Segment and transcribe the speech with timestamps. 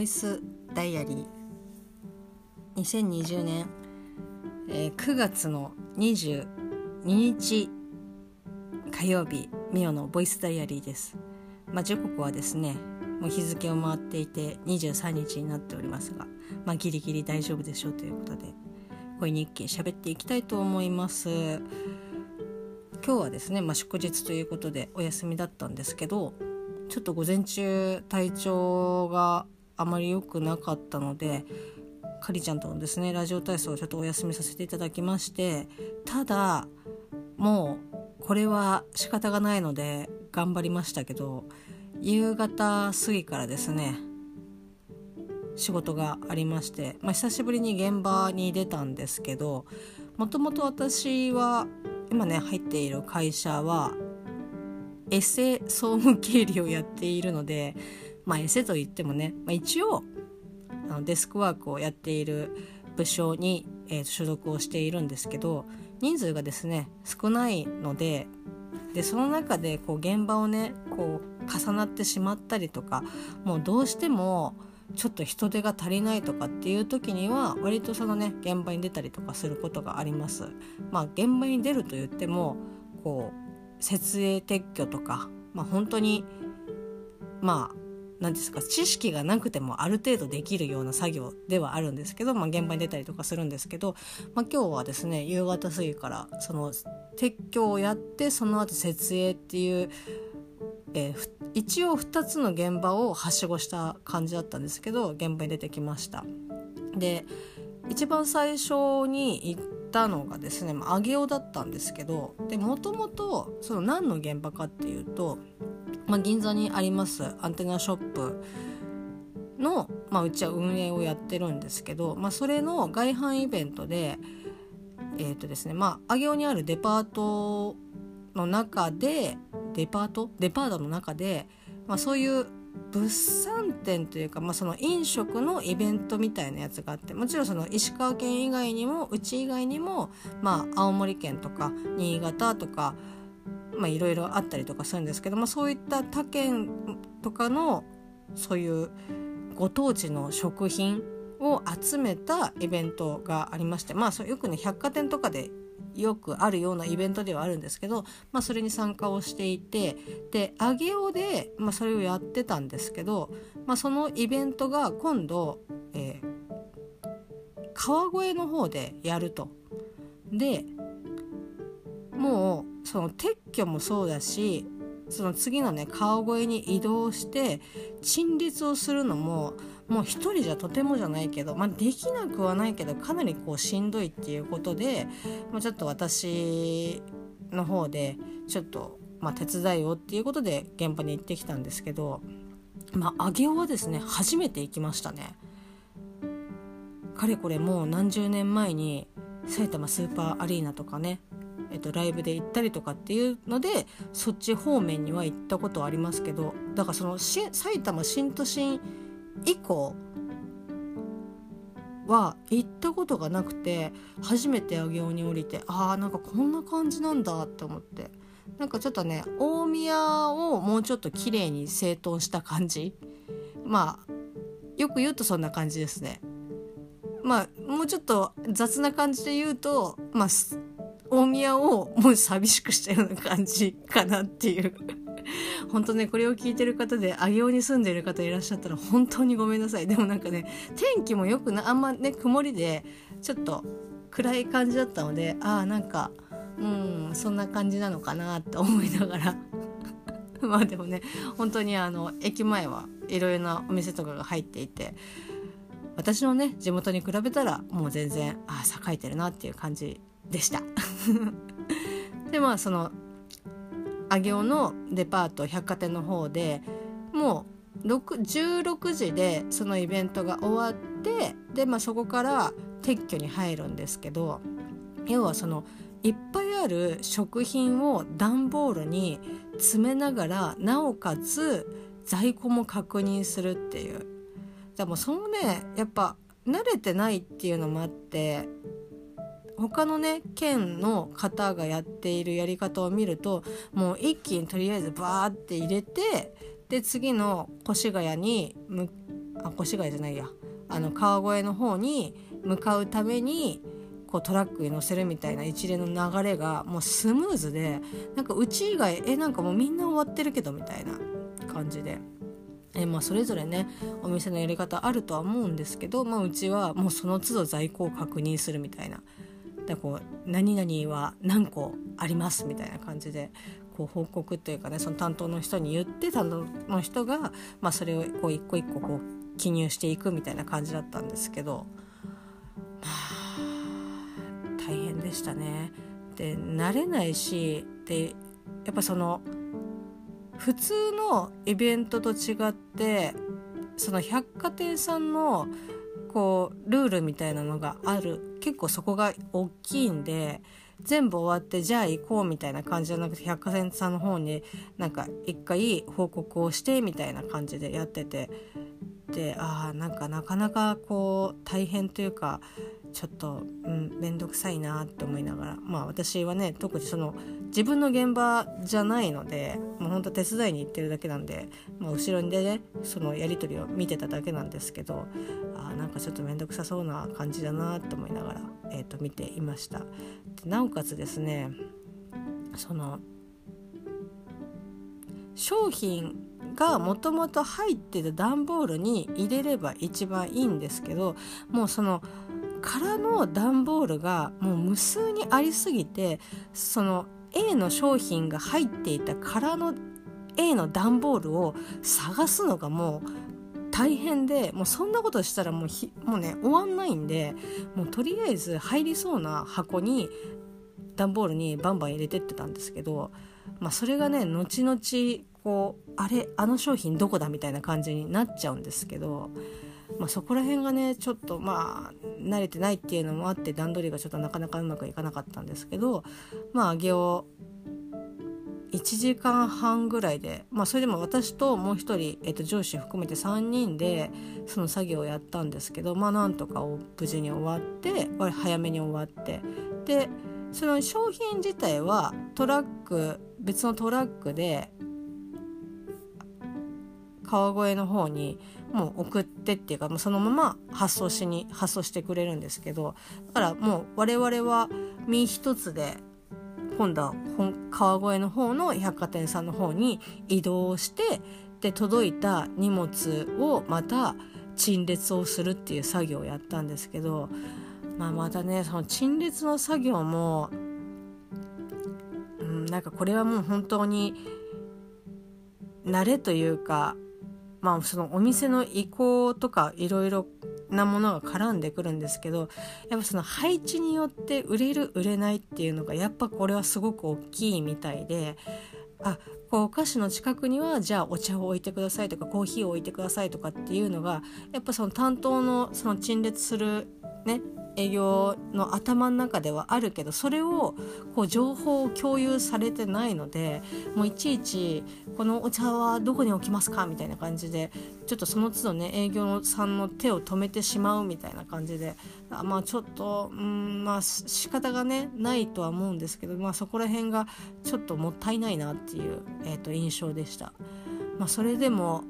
[0.00, 0.40] ボイス
[0.72, 2.80] ダイアリー。
[2.80, 3.66] 2020年、
[4.70, 6.46] えー、9月の22
[7.04, 7.68] 日
[8.90, 11.18] 火曜日ミオのボイスダイアリーです、
[11.70, 12.76] まあ、時刻はですね
[13.20, 16.26] もう日付を回っていて23日になっておりますが、
[16.64, 18.54] まあ、ギリギリ大丈夫でしょうということで
[19.18, 21.28] これ日記喋っていきたいと思います。
[23.04, 26.32] 今日はですね、まあ、祝日ということでお休みだったんですけど
[26.88, 29.39] ちょっと午前中体調が
[29.80, 31.44] あまり良くなかったので
[32.20, 35.68] かりちゃんとのですねラジオ体操をちょっとお休みさせていただきまして
[36.04, 36.68] ただ
[37.38, 37.78] も
[38.20, 41.44] うこれは仕方がないので頑張りましたけど
[42.02, 43.94] 夕方過ぎからですね
[45.56, 49.64] 仕事がありまして、まあ、久しぶりに現場に出たんですけど
[50.18, 51.66] もともと私は
[52.10, 53.92] 今ね入っている会社は
[55.10, 57.74] エセ総務経理をやっているので、
[58.30, 60.04] まあ、エセといってもね、まあ、一応
[60.88, 62.52] あのデスクワークをやっている
[62.96, 65.64] 部署に、えー、所属をしているんですけど
[66.00, 68.28] 人数がですね少ないので
[68.94, 73.02] でその中でこう現場をねこう重なってしまったりとか
[73.44, 74.54] もうどうしても
[74.94, 80.52] ちょっと人手が足りないとかっていう時には割とそのね現場に出たりとかすることがあります。
[80.92, 82.56] まあ、現場に出ると言っても
[83.02, 86.24] こう設営撤去とか、まあ、本当に
[87.40, 87.89] まあ
[88.20, 93.94] 何ですか知識がなくてもある程度できるような作業ではあるんですけど、まあ、現場に出たりとかするんですけど、
[94.34, 96.72] まあ、今日はですね夕方過ぎからその
[97.18, 99.90] 撤去をやってその後設営っていう、
[100.94, 106.24] えー、一応2つの現場をはしごした感じだったんですけど現場に出てきました。
[106.96, 107.24] で
[107.88, 115.38] 一番最初に行ったのがですね、上尾だったんですけどでもともと何の現場かっていうと、
[116.10, 118.42] まあ、銀座にありますアンテナショップ
[119.60, 124.18] の、まあ、うちは運営をやってるんですけど、まあ、それの外販イベントで
[125.18, 127.76] えっ、ー、とですねまあ上尾にあるデパート
[128.34, 129.36] の中で
[129.74, 130.30] デパート？
[130.38, 131.46] デパートの中で、
[131.86, 132.46] まあ、そういう
[132.92, 140.10] 物産展というか、まあ、その飲食のイベントみたいなやつがあってもちろんその石川県以外にもうち以外にも、
[140.42, 142.94] まあ、青森県とか新潟とか
[143.88, 146.68] いろいろあったりとかするんですけど、まあ、そういった他県
[147.22, 147.84] とかの
[148.34, 148.90] そういう
[149.54, 151.02] ご当地の食品
[151.40, 155.50] を集めたイベントがありましてまあよくね百貨店とかで
[155.94, 159.96] よくあるようなイベントではあるんですけど、まあ、それに参加をしていて
[160.30, 163.30] で上尾で、まあ、それをやってたんですけど、
[163.66, 165.60] まあ、そのイベントが今度、
[165.94, 169.48] えー、川越の方でやると。
[170.32, 170.64] で
[172.12, 172.59] もう
[172.90, 174.66] その撤去もそうだし
[175.10, 177.60] その次のね川越に移動して
[178.02, 179.54] 陳列をするのも
[179.86, 185.06] もう一人じゃとてもじゃないけど、まあ、できなくはないけどかなりこうしんどいっていうことで
[185.52, 187.00] もうちょっと私
[187.52, 188.16] の方で
[188.48, 192.22] ちょっと、まあ、手伝いをっていうことで現場に行ってきたんですけど、
[192.92, 195.36] まあ、上尾はですね初めて行きましたね。
[197.14, 199.06] かれこれもう何十年前に
[199.46, 201.20] 埼玉スーパーアリーナとかね
[201.70, 208.80] えっと、ライブで行ったりとかっていうのでそっち方面には行ったことはありますけどだからその埼玉新都心
[209.44, 209.94] 以降
[212.06, 218.10] は行ったことがなくて初めて上尾に降りてあーなんかこんな感じなんだって思って
[218.58, 222.94] なんかちょっとね大宮をもうちょっと綺麗に整頓した感じ。
[223.64, 224.12] まあ
[224.76, 226.20] よく言うとそんな感じですね。
[227.22, 230.28] まあもうちょっと雑な感じで言うとまあ
[231.10, 234.74] 大宮をもう寂しくしたような感じかなっていう。
[235.70, 239.86] 本当ねこれを聞いてる方で上尾に住んでる方いらっしゃったら本当にごめんなさい。
[239.86, 242.84] でもなんかね天気もよくなあんまね曇りで
[243.22, 243.64] ちょっと
[244.10, 246.10] 暗い感じだったのでああなんか
[246.58, 249.36] うんそんな感じなのかなって思いながら。
[250.42, 251.02] まあでもね
[251.36, 254.94] 本当にあの駅前はいろいろなお店とかが入っていて
[255.96, 260.00] 私のね地元に比べたらもう全然あ栄えてるなっていう感じ
[260.30, 260.62] でした。
[262.30, 262.90] でまあその
[264.08, 266.62] 上尾のデパート百貨店の方で
[267.12, 267.46] も
[267.84, 274.40] う16時でそのイベントが終わってで、まあ、そこから撤去に入るんですけど
[275.06, 275.64] 要はその
[276.02, 279.20] いっぱいある食品を段ボールに
[279.54, 281.66] 詰めながらなおかつ
[282.04, 284.06] 在庫も確認するっていう。
[284.76, 286.16] でもそのねやっぱ
[286.46, 288.48] 慣れてないっていうのもあって
[289.60, 296.34] 他のね県の方がやっているやり方を見るともう一気にとりあえずバーって入れて
[296.70, 298.88] で次の越谷にむ
[299.44, 300.26] あ越谷じゃないや
[300.68, 303.60] あの川越の方に向かうために
[304.06, 307.80] こうトラックに乗せるみたいな一連の流れがもうスムーズで
[308.16, 310.98] なんかうち以外えなんかもうみんな終わってるけどみたいな
[311.52, 311.98] 感じで。
[312.72, 313.66] えまあ、それぞれね
[314.00, 319.02] お店のやり方あるとは思うんですけど、まあ、うちはもうその都度在庫を確認するみたいな
[319.70, 323.30] でこう何々は何個ありますみたいな感じで
[323.76, 331.66] こう報告というかねその担当の人に言って担当の人が、まあ、それをこう一個一個こう記入していくみたいな感じだったんですけど
[332.80, 333.38] まあ
[334.66, 335.70] 大変でしたね。
[336.16, 338.08] で慣れないしで
[338.64, 339.20] やっぱその
[340.36, 343.14] 普通のイベントと違って
[343.76, 345.46] その百貨店さんの
[346.12, 350.40] こうルールみたいなのがある結構そこが大きいんで
[350.82, 354.42] 全部終わってじゃあ行こうみたいな感じじゃなくて百貨店さんの方に
[354.78, 358.30] なんか一回報告をしてみたいな感じでやってて。
[359.10, 362.40] でああなんかなかなかこう大変というか
[362.92, 365.56] ちょっとうん面倒くさいなって思いながら。
[365.62, 367.14] まあ私はね特にその
[367.46, 371.48] 自分の現場じゃないのでもうほんと手伝いに行ってるだけなんで、
[371.78, 375.06] まあ、後ろでねそのやり取りを見てただけなんですけど
[375.56, 378.40] あなんかちょっと面倒くさそうな感じだなって思いながら、
[378.70, 379.82] えー、と見ていました。
[380.44, 381.50] なおかつですね
[382.56, 383.00] その
[385.34, 386.14] 商品
[386.54, 391.16] がもともと入ってた段ボールに入れれば一番いいんですけど
[391.48, 392.02] もうその
[392.60, 396.20] 空の段ボールがもう無数にありすぎて
[396.52, 399.74] その A の商品が入っていた空の
[400.36, 407.34] A の段ボールを探すのがもう大変でもうそんなことしたらもうひもうね終わんないんで
[407.74, 410.08] もうとりあえず入りそうな箱に
[410.96, 413.10] 段ボールにバンバン入れてってたんですけど、
[413.58, 414.80] まあ、それがね後々
[415.42, 419.30] こうあれあの商品どこだみたいな感じになっちゃうんですけど。
[420.00, 426.04] まあ、そこら辺がねちょっとまあ慣れてないっていうのもあって段取りがちょっとなかなかうまくいかなかったんですけど
[426.54, 427.26] まあ揚げを
[428.72, 434.10] 1時間半ぐらいで、まあ、それでも私ともう一人、えっと、上司含めて3人で
[434.46, 436.64] その作業をやったんですけどまあなんとか
[436.98, 438.08] 無事に終わって
[438.42, 439.42] 早めに終わって
[439.84, 440.08] で
[440.52, 444.72] その商品自体はトラック別のトラックで
[447.30, 448.40] 川越の方に
[448.72, 452.96] もう送ってっていうかもうそのまま発送しに発送してくれるんですけど
[453.28, 454.68] だからもう我々は
[455.06, 455.96] 身一つで
[456.76, 457.14] 今度は
[457.70, 461.20] 川越の方の百貨店さんの方に移動して
[461.60, 464.16] で届いた荷物をまた
[464.56, 467.28] 陳列をするっていう作業をやったんですけど、
[467.96, 470.50] まあ、またねその陳列の作業も、
[472.40, 474.14] うん、なんかこれはもう本当に
[475.86, 476.96] 慣れというか
[477.60, 480.26] まあそのお店の意向とかいろいろ
[480.70, 482.48] なものが絡んでくるんですけど
[482.90, 488.36] やっぱその配置によって売れる売れないっていうのがやっぱこれはすごく大きいみたいで
[489.02, 489.18] あ
[489.50, 494.22] こうお菓子の近くにはじゃあお茶を置いてくださいとかコーヒーを置いてくださいとかっていうのが
[494.52, 496.86] やっぱその担当のその陳列する
[497.26, 497.40] ね
[497.76, 500.74] 営業の頭の中ではあるけどそれを
[501.14, 503.62] こう情報を共有されてないので
[503.94, 504.84] もういちいち
[505.16, 507.70] 「このお茶はどこに置きますか?」みたいな感じで
[508.06, 511.96] ちょっとその都度ね営業さんの手を止めてしまうみたいな感じで
[512.28, 517.26] まあちょっとうんまあ仕方がねないとは思うんですけど、まあ、そこら辺が
[517.62, 520.52] ちょっともったいないなっていう、えー、と印象でした。
[521.18, 522.04] まあ、それでも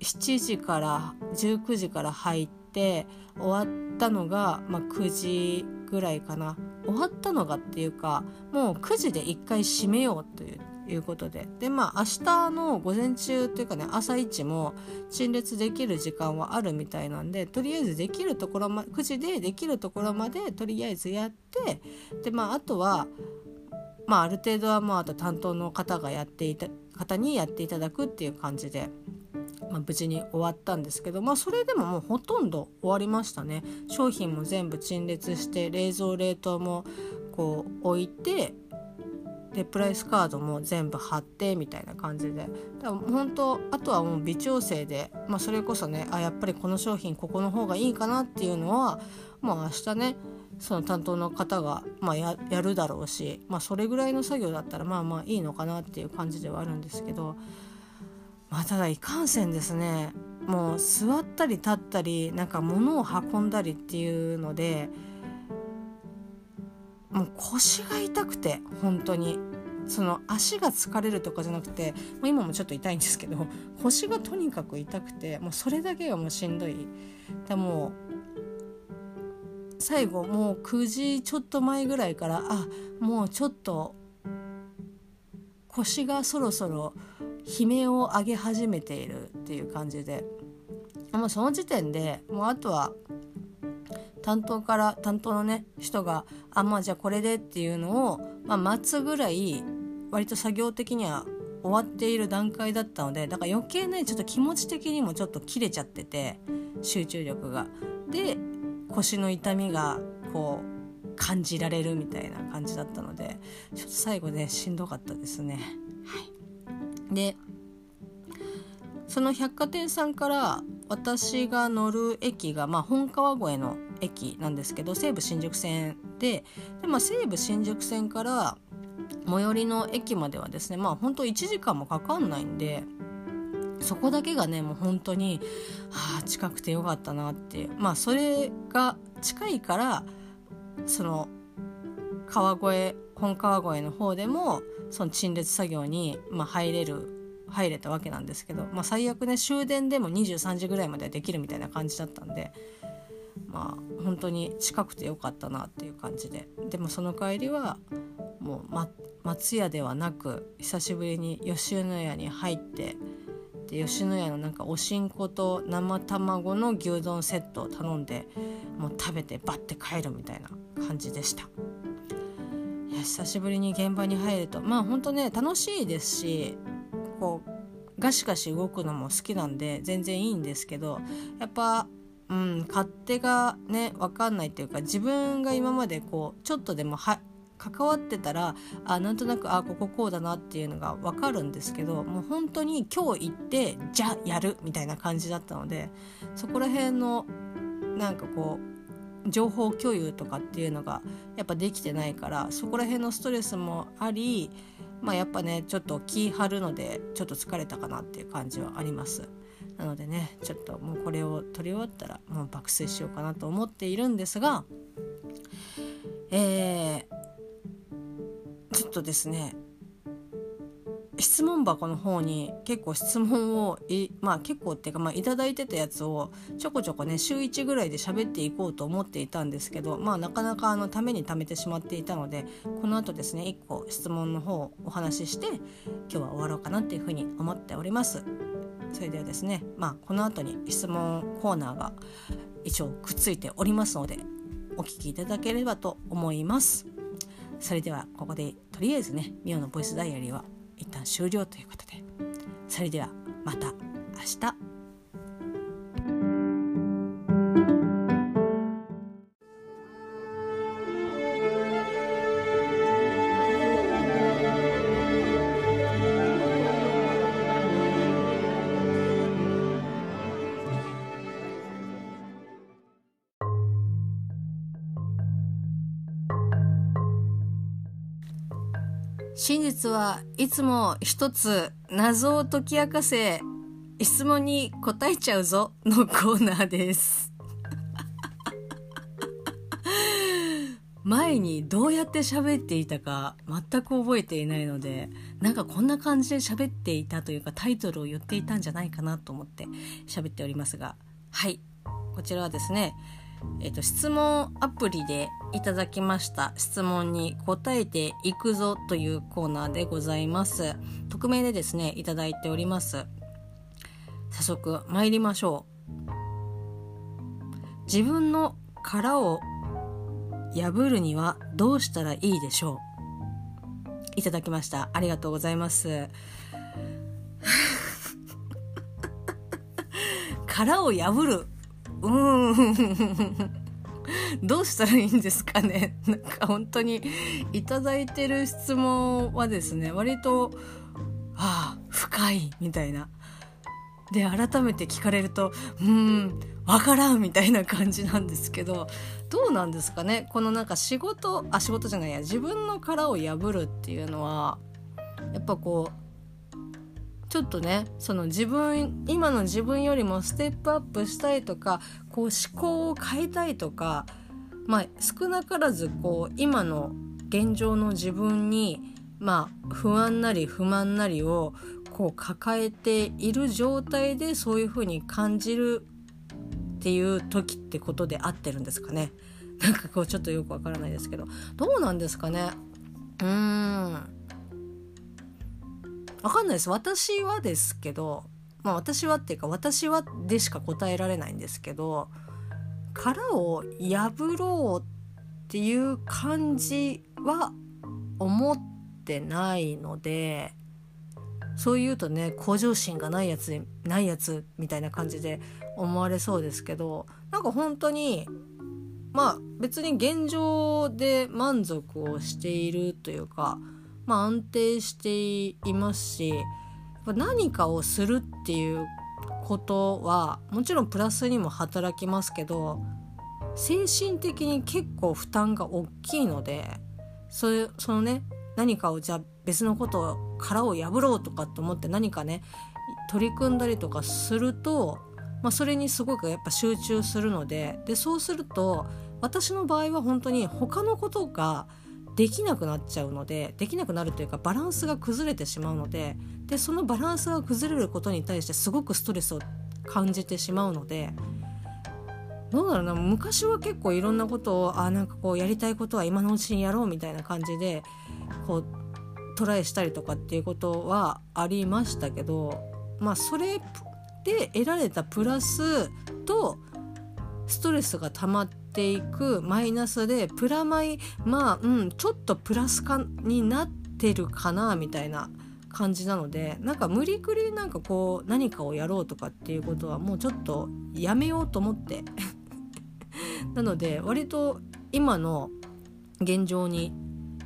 [0.00, 3.06] 7時から19時から入って終
[3.38, 6.56] わったのが、まあ、9時ぐらいかな。
[6.84, 10.58] 終わったのがっていうかもう9時で1回閉めようという
[10.92, 11.46] いうことで。
[11.58, 14.74] でまあ明日の午前中というかね朝一も
[15.10, 21.80] 陳列できる時間はあるみたいなんでとりあえずできるところま9時でできるところまでとりあえずやって
[22.22, 23.06] でまああとは
[24.06, 28.90] まあある程度はまああと担当の方がやっていた方にやっていただくっていう感じで。
[29.70, 33.62] まあ、無事に終わったんですけど、まあ、それでももうほとんど終わりましたね。
[33.88, 36.84] 商品も全部陳列して冷蔵冷凍も
[37.32, 38.54] こう置いて
[39.54, 42.48] でプライスカードも全部貼ってみたいな感じで。
[42.80, 49.00] だから本当あとはもう微調整で、まあ、それこそねあやっぱりこの商品ここの方がいいかなっていうのは
[49.40, 50.16] もう明日ね
[50.58, 57.36] その担当の方が、まあや、やるだろうし、まあ、それぐらいの作業だったらまあまあいいのかなっていう感じではあるんですけど
[58.50, 60.12] まあ、ただいかんせんですね
[60.46, 64.88] もう座ったり立ったりなんか物を運んだりっていうので
[67.10, 69.38] もう腰が痛くて本当に
[69.86, 73.46] その足が疲れるとかじゃなくて、まあ、今もちょっと痛いんですけど
[73.82, 76.86] 腰がとにかく痛くてもうそれだけがもうしんどい。
[77.48, 77.92] でも
[79.78, 82.66] 最後もう9時ちょっと前ぐらいからあ
[83.00, 83.94] もうちょっと
[85.68, 86.92] 腰がそろそろ
[87.46, 90.24] 悲鳴を上げ始めているっていう感じで
[91.12, 92.92] もうその時点でもうあとは
[94.22, 99.64] 担当から担当のね人があまあじゃあこれでっていうのを、まあ、待つぐらい
[100.10, 101.24] 割と作業的には
[101.62, 106.38] 終わっている段階だったのでだから余計ねちょっと気持ち的にもちょっと切れちゃってて
[106.82, 107.66] 集中力が。
[108.10, 108.36] で
[108.88, 110.00] 腰の痛みが
[110.32, 110.60] こ
[111.06, 113.38] う感じられるみたいな感じだったので
[113.74, 115.60] ちょっと最後ねしんどかったですね。
[116.06, 116.32] はい、
[117.10, 117.36] で
[119.08, 126.44] その百貨店さんから私が乗る駅が、まあ、本川越の駅なんですけど西武新宿線で
[126.80, 128.56] で、まあ、西武新宿線から
[129.26, 132.84] 最寄りの駅まではですねまあ本当1時間もかかんないんで
[133.80, 135.40] そこだけがねもう本当に
[135.90, 140.04] はあ近くてよかったなってまあそれが近いから
[140.86, 141.28] その
[142.26, 152.52] 川越本川越の方でもその陳列作業に、まあ、入れる入れたわけなんですけど、まあ、最悪ね終電でも23時ぐらいまではできるみたいな感じだったんで
[153.48, 157.76] まあ本当に近くてよかったなっていう感じででもその帰りは
[158.40, 158.88] もう、ま、
[159.24, 162.96] 松屋ではなく久しぶりに吉野家に入って
[163.68, 168.26] で吉野家のなんかおしんこと生卵の牛丼セットを頼んで
[168.78, 170.48] もう食べてバッて帰るみたいな
[170.86, 171.48] 感じでした。
[173.00, 176.58] 久しぶりに現場に入るとまあ本当ね楽しいですし
[177.18, 177.50] こう
[178.00, 181.00] ガシガシ動くのも好きなんで全然いいんですけど
[181.38, 181.86] やっぱ
[182.30, 187.20] うん、勝手がね分かんないっていうか自分が今までこうちょっとでもは
[187.58, 188.54] 関わってたら
[188.86, 195.90] あなんとなくあこここうだなっていうのが分かるんですけどもう本当に今日行ってじゃあやるみたいな感じだったので
[196.36, 197.26] そこら辺の
[197.98, 198.79] なんかこう
[199.26, 201.02] 情報共有とかっていうのが
[201.36, 204.50] やっぱできてないからそこら辺のストレスもあり
[205.02, 209.28] まあやっぱねちょっと気張るのでちょっと疲れたかなっていう感じはあります。
[209.76, 214.64] なのでねちょっともうこれを撮り終わったらもう爆睡しようかなと思っているんですが
[216.30, 219.54] えー、ちょっとですね
[221.20, 232.46] 質問箱の方に結構質問をいまあ結構っていうかまあ頂いてたやつをちょこちょこね週1ぐらいで喋っていこうと思っていたんですけどまあなかなかあのために貯めてしまっていたので
[232.80, 235.60] この後ですね1個質問の方をお話しして今
[236.08, 238.24] 日は終わろうかなっていうふうに思っております。
[238.92, 241.92] それではですねまあこの後に質問コーナーが
[242.64, 244.18] 一応くっついておりますので
[244.76, 246.86] お聞きいただければと思います
[247.58, 250.44] それではここでとりあえずねミオのボイスダイアリーは
[250.80, 252.02] 一旦終了ということで
[252.66, 253.08] それでは
[253.44, 253.72] また明
[254.40, 254.69] 日。
[279.82, 283.40] 実はいつも一つ謎を解き明かせ
[283.98, 287.32] 質問に答えちゃうぞのコーナーです。
[291.02, 295.08] 前にどうやって喋っていたか全く覚えていないので
[295.40, 299.64] なんかこんな感じで喋っていたというかタイトルを言っていたんじゃないかなと思って
[300.06, 300.96] 喋っておりますが。
[301.30, 301.58] はい。
[302.14, 302.92] こちらはですね
[303.60, 310.76] えっと、質問アプリでいただきました質問に答えていくぞというコーナーでございます。
[311.08, 313.06] 匿名でですね、いただいております。
[314.30, 315.70] 早速参りましょう。
[317.84, 319.40] 自分の殻を
[320.54, 322.78] 破るにはどうしたらいいでしょう
[324.16, 324.90] いただきました。
[324.92, 326.08] ありがとうございます。
[330.46, 331.46] 殻を破る
[332.02, 333.50] うーん。
[334.42, 335.96] どうしたらいいんですかね？
[336.06, 337.00] なんか本当に
[337.52, 340.52] いただいてる質問はですね割と
[341.36, 343.08] ああ深いみたいな。
[344.12, 348.88] で改めて聞かれるとうんわからんみたいな感じなんですけど
[349.28, 350.26] どうなんですかね？
[350.32, 354.58] このなんか仕事あ仕事じゃないや自分の殻を破るっていうのは
[355.32, 355.92] やっぱこう
[357.30, 364.04] ちょっとねその自分今の自分よりもステップアップしたいとかこう思考を変えたいとか
[364.66, 366.92] まあ少なからずこう今の
[367.28, 368.80] 現状の自分に
[369.20, 371.54] まあ不安なり不満なりを
[371.92, 375.86] こう抱えている状態でそういうふうに感じる
[376.76, 379.12] っていう時ってことで合ってるんですかね。
[379.60, 381.26] なんかこうちょっとよくわからないですけど。
[381.56, 382.50] どうなんですかね。
[383.20, 384.19] うーん。
[386.22, 386.70] わかんないです。
[386.70, 388.24] 私はですけど
[388.62, 392.08] まあ私はっていうか私はでしか答えられないんですけど
[392.92, 397.52] 殻を破ろうっていう感じは
[398.18, 398.56] 思っ
[399.04, 400.52] てないので
[401.56, 405.40] そう言うとね向上心がないやつないやつみたいな感じで
[405.76, 408.26] 思われそうですけどなんか本当に
[409.12, 413.58] まあ別に現状で満足をしているというか、
[414.10, 416.34] まあ、安定していますし
[417.06, 418.84] 何かをするっていう
[419.44, 422.82] ことはもちろんプラスにも働きますけど
[423.54, 426.64] 精神的に結構負担が大きいので
[427.28, 428.24] それそのね
[428.56, 432.42] 何かをじゃあ別のことを殻を破ろうとかって思って何かね
[433.12, 434.98] 取り組んだりとかすると、
[435.44, 438.86] まあ、それにすごくやっぱ集中するのででそうすると
[439.20, 441.68] 私の場合は本当に他のことが
[442.20, 449.38] できなくなっちゃうのでできなくなるというかバランスが崩れてしまうのででそのバランスが崩れることに対してすごくストレスを
[449.86, 451.14] 感じてしまうので
[452.50, 457.82] どうだろうな昔は結構いろんなことをあなんかこうやりたいことは今のうちにやろうみたいな感じで
[458.46, 458.66] こう
[459.38, 462.62] トライしたりとかっていうことはありましたけど
[462.98, 463.62] まあそれ
[464.24, 465.88] で得られたプラス
[466.26, 466.58] と
[467.50, 475.30] ストレスが溜まっていくマイナスでプラマイまあうんちょっとプラス化になってるかなみたいな
[475.68, 482.04] 感じなのでなんか無理くりなんかこう何かをやろうとかっていうことはもうちょっとやめようと思って
[483.54, 484.60] なので割と
[484.92, 485.50] 今の
[486.20, 486.92] 現状に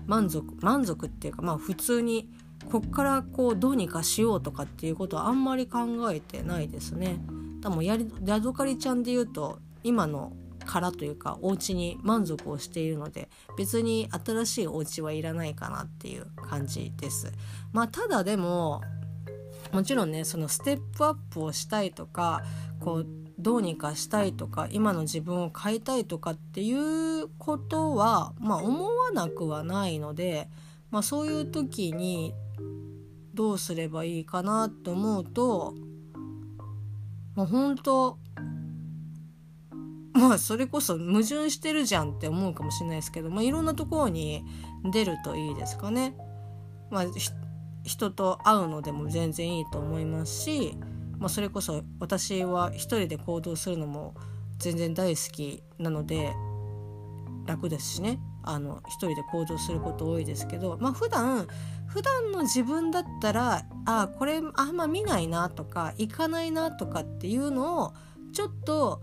[0.06, 2.30] 満足満足っていうかまあ普通に
[2.70, 7.20] こっからこうどうにかしようとかっていうことはあんまり考えてないですね。
[7.60, 10.32] 多分やりヤドカリちゃんで言うと今の
[10.66, 17.32] 殻というかお家に満足をしているので別に新しいお家はいらないかなっていう感じです。
[17.72, 18.80] まあただでも
[19.72, 22.42] もちろんねそのステップアップをしたいとか
[22.80, 23.06] こう
[23.38, 26.72] どうにかしたいとか今の自分を変えたいとかってい
[27.20, 30.48] うことは、まあ、思わなくはないので、
[30.90, 32.32] まあ、そういう時に
[33.34, 35.74] どうすればいいかなと思うと、
[37.34, 38.18] まあ、本当
[40.14, 44.44] まあそれこそ矛盾してるじゃんって思うかもしれないですけど、まあ、いろんなところに
[44.84, 46.16] 出るといいですかね。
[46.90, 47.04] まあ、
[47.82, 50.78] 人と会うのでも全然いいと思いますし
[51.18, 54.14] まあ、それこそ私は一人で行動するのも
[54.58, 56.34] 全然大好きなので
[57.46, 61.46] 楽ですしねあの一人で行動すること多いですけどまあ普段
[61.86, 67.94] 普段の自分だったらあこれあんま見ないなとか行かないなとかっていうのを
[68.32, 69.00] ちょっと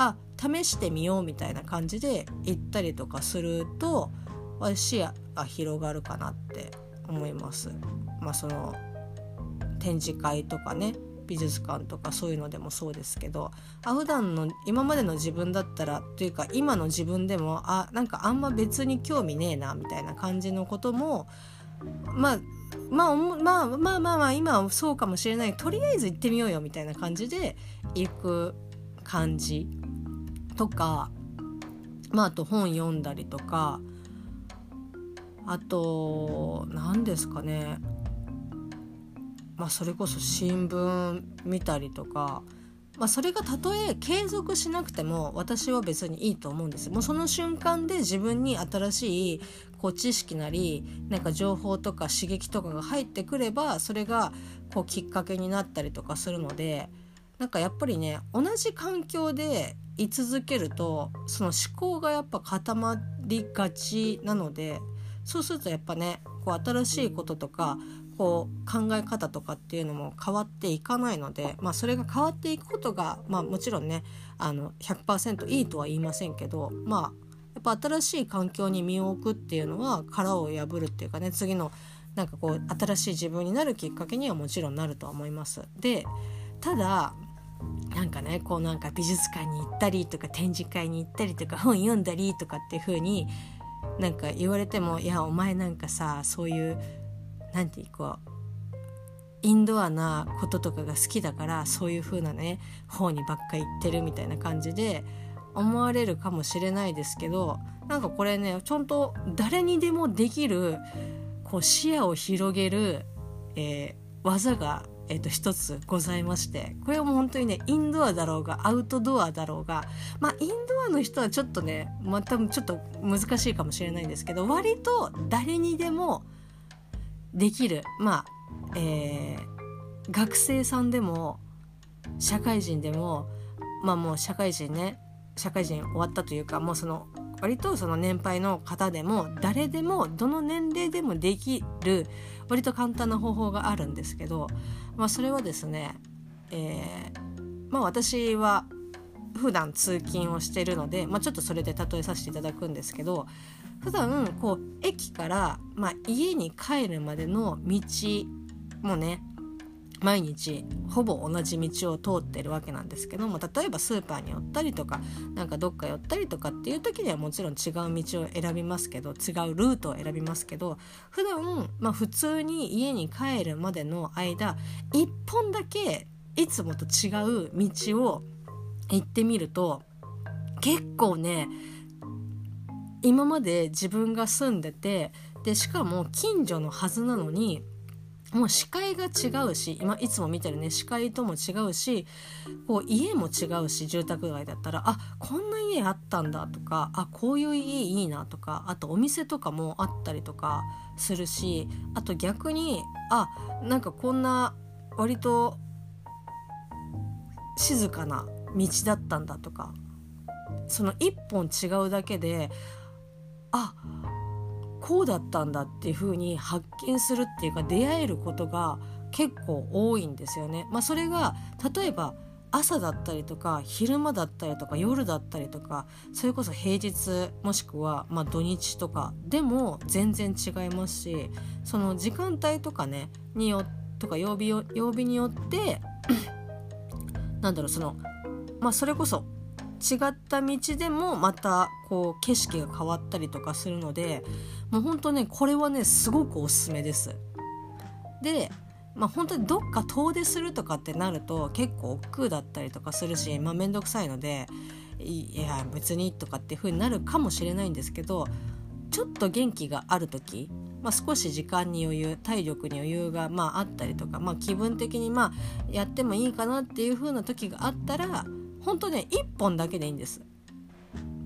[0.00, 4.12] あ試してみようみたいな感じで行ったりとかすると
[4.76, 6.70] 視野が広がるかなって
[7.08, 7.70] 思います。
[8.20, 8.74] まあ、その
[9.80, 10.94] 展示会とかね
[11.26, 13.50] 美術館とかそういうのでもそうですけど
[13.84, 21.28] あ普段の今までの自分だったらというか今の自分でもあなんかあんま別に興味ねえなみたいな感じのことも
[22.04, 22.38] まあ
[22.90, 27.56] まあまあまあまあまあ今はそうかもしれないとりあえず行ってみようよみたいな感じで
[27.94, 28.54] 行く
[29.04, 29.66] 感じ
[30.58, 31.10] とか
[32.10, 33.80] まああと本読んだりとか
[35.46, 37.78] あと何ですかね。
[39.56, 42.42] まあ、それこそ新聞見たりとか、
[42.96, 49.40] まあ、それがたとえ継続しなくても私は別にいいと思うんですもうその瞬間で自分に新しい
[49.78, 54.32] こう知識なりなんか情報とか刺激とかが入ってくればそれが
[54.72, 56.88] こうきっかけになったりとかするので
[57.38, 64.80] なんかやっぱりね同じ環境で居続けるとその思考がやっぱ固まりがちなので
[65.24, 67.78] そうするとやっぱねこう新しいこととか
[68.16, 74.02] こう考え方とかっていうのも変わっていかないので、まあ、それが変わっていくことが、まあ、もちろんね
[74.38, 81.70] あの100%いいとは言いませんけどまあやっぱ新しい環境に身を置くっていうのは殻を破るっていうかね次の
[82.14, 85.62] なんかこう新しい自分になるきっかけにはもちろんなるとは思います。
[85.78, 86.04] で
[86.60, 87.14] ただ
[87.94, 93.26] なんかねこうなんか美術館に行ったりとか展示会に行ったりとか本読んだりとかっていう風に
[93.98, 96.78] なんか言われてもいやお前なんかさそういう
[97.52, 98.30] 何て言うこう
[99.42, 105.04] インドアなこととかが好きだからそういう風なね方にばっか行ってるみたいな感じで
[105.54, 110.78] 思われるかもしれないですけどなんかこれねちゃんと誰にでもできる
[111.44, 113.06] こう視野を広げる、
[113.56, 119.84] えー、技が、えー、と一つございましてこれはもう本当にねインドアだろうがアウトドアだろうが
[120.20, 120.54] まあインド
[120.86, 126.24] アの人はちょっとねまあ多分ちょっと難しいかもしれないんですけど割と誰にでも
[127.34, 128.38] できるまあ
[128.76, 131.38] えー、学生さんでも
[132.18, 133.28] 社会人でも
[133.84, 134.98] まあもう社会人ね
[135.36, 137.06] 社会人終わったというかもうその
[137.40, 142.06] 割とその年配の方でも誰でもどの年齢でもできる
[142.48, 144.48] 割と簡単な方法があるんですけど、
[144.98, 145.94] まあ、それはですね、
[146.50, 148.64] えー、まあ、私は
[149.40, 153.26] 普段通勤をしてるので、まあ、ちょっとそれで例えさせていただくんですけど
[153.80, 157.80] 普段こう駅から、まあ、家に帰るまでの道
[158.82, 159.22] もね
[160.00, 165.00] 毎日ほぼ同じ道を通ってるわけなんですけども例えばスーパーに寄ったりとか
[165.34, 170.78] なんかどっか寄ったりとかっていう時にはもちろん違う道を選びますけど違うルートを選びますけど
[171.10, 174.56] 普段まあ普通に家に帰るまでの間
[174.92, 176.06] 一本だけ
[176.36, 177.08] いつもと違
[177.46, 178.22] う道を
[178.90, 179.82] 行ってみると
[180.60, 181.48] 結構ね
[183.02, 185.12] 今まで自分が住んでて
[185.44, 187.62] でしかも近所のはずなのに
[188.32, 192.06] もう視界が違うし今いつも見てるね視界とも違うし
[192.66, 200.62] こう家も違うし住宅街だったらあこんな家あったんだとかあこういう家いいなとかあとお店とかもあったりとか
[200.96, 203.28] するしあと逆にあ
[203.62, 204.54] なんかこんな
[204.96, 205.58] 割と
[207.56, 209.72] 静かな道だったんだとか
[210.66, 212.50] その一本違うだけで
[213.52, 213.74] あ
[214.80, 218.78] こうだったんだっていう風に発見するっていうか出会えることが
[219.10, 220.66] 結構多いんですよね。
[220.70, 221.34] まあ、それが
[221.74, 222.14] 例えば
[222.50, 231.30] 朝だったりとか昼間だったりとか夜だったりとかそれこそ平日もしくはま土日とかでも全然違いますし
[231.64, 233.64] その時間帯とかねによ
[233.98, 235.82] とか曜日曜日によって
[237.42, 237.96] なんだろうその
[238.60, 239.24] まあそれこそ
[239.78, 244.24] 違った道でもまたこう景色が変わったりとかするので
[244.70, 247.16] もうほんとねこれはねすごくおすすめです。
[248.22, 248.50] で
[248.94, 254.46] まあ本当にどっか遠出するとかってなると結構億劫だったりとかするしまあ面倒くさいので
[254.98, 258.26] いや別にとかっていう風になるかもしれないんですけど
[258.90, 260.48] ちょっと元気がある時、
[260.82, 265.32] まあ、少し時間に余裕体力に余裕がまああったりとか、まあ、気分的にまあ
[265.70, 268.24] やってもいいかなっていう風な時があったら
[268.60, 270.22] 本当ね1本だけでいいんです。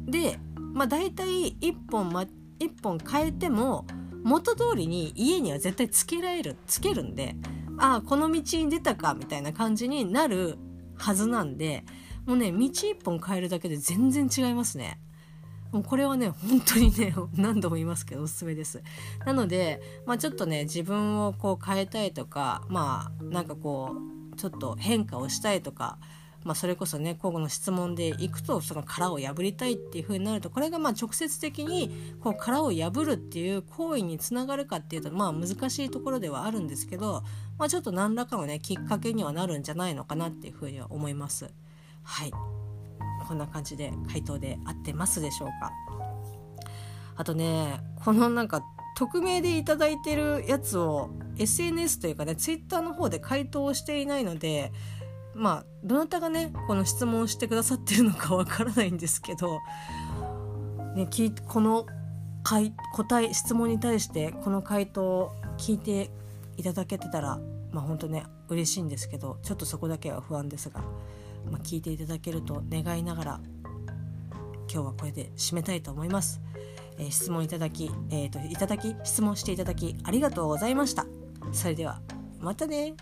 [0.06, 0.38] で
[0.72, 2.22] まあ大体1本、ま、
[2.58, 3.86] 1本変えても
[4.22, 7.34] 元通りに家には絶対つけられるつけるんで
[7.78, 10.58] ああこの道に出たかみたいな感じになる
[10.96, 11.84] はずなんで
[12.26, 14.98] もうね道1本変えるだけで全然違いますね。
[15.72, 18.82] もうこれはね本当にね 何度も言いますけどおすすめです。
[19.24, 23.96] なので、まあ、ちょっとね自分をこう変えたいとかまあなんかこ
[24.32, 25.98] うちょっと変化をしたいとか
[26.44, 37.22] まあ、それこそね今後の質問でいくとその殻を破りたいっていう風になるとこれがまあ直接的にこう殻を破るっていう行為につながるかっていうとまあ難しいところではあるんですけど、
[37.58, 41.50] まあ、ちょっと何らかのねきっかけにはなるんじゃないのかなっていう風には思います。
[42.02, 42.32] はい。
[43.26, 45.72] こんな感じで回答で合ってますでしょうか。
[47.14, 48.62] あとねこのなんか
[48.96, 54.72] 匿名でいただいてるやつを SNS というかね Twitter の方で回答していないので
[55.34, 59.60] まあどなたがねこの質問してくださってるのかわからないんですけど、
[60.94, 61.08] ね、
[61.48, 61.86] この
[62.92, 66.10] 答え質問に対してこの回答を聞いて
[66.56, 67.40] いただけてたら
[67.70, 70.80] まあ本当ね嬉しいんですけどちょっとそこだけは不安ですが、
[71.50, 73.40] まあ、聞いていただけると願いながら
[74.72, 76.40] 今日はこれで締めたいと思います。
[76.98, 81.06] えー、質問いただき、えーと、といただき質問していただきありがとうございました。
[81.52, 82.00] それでは
[82.38, 82.94] またね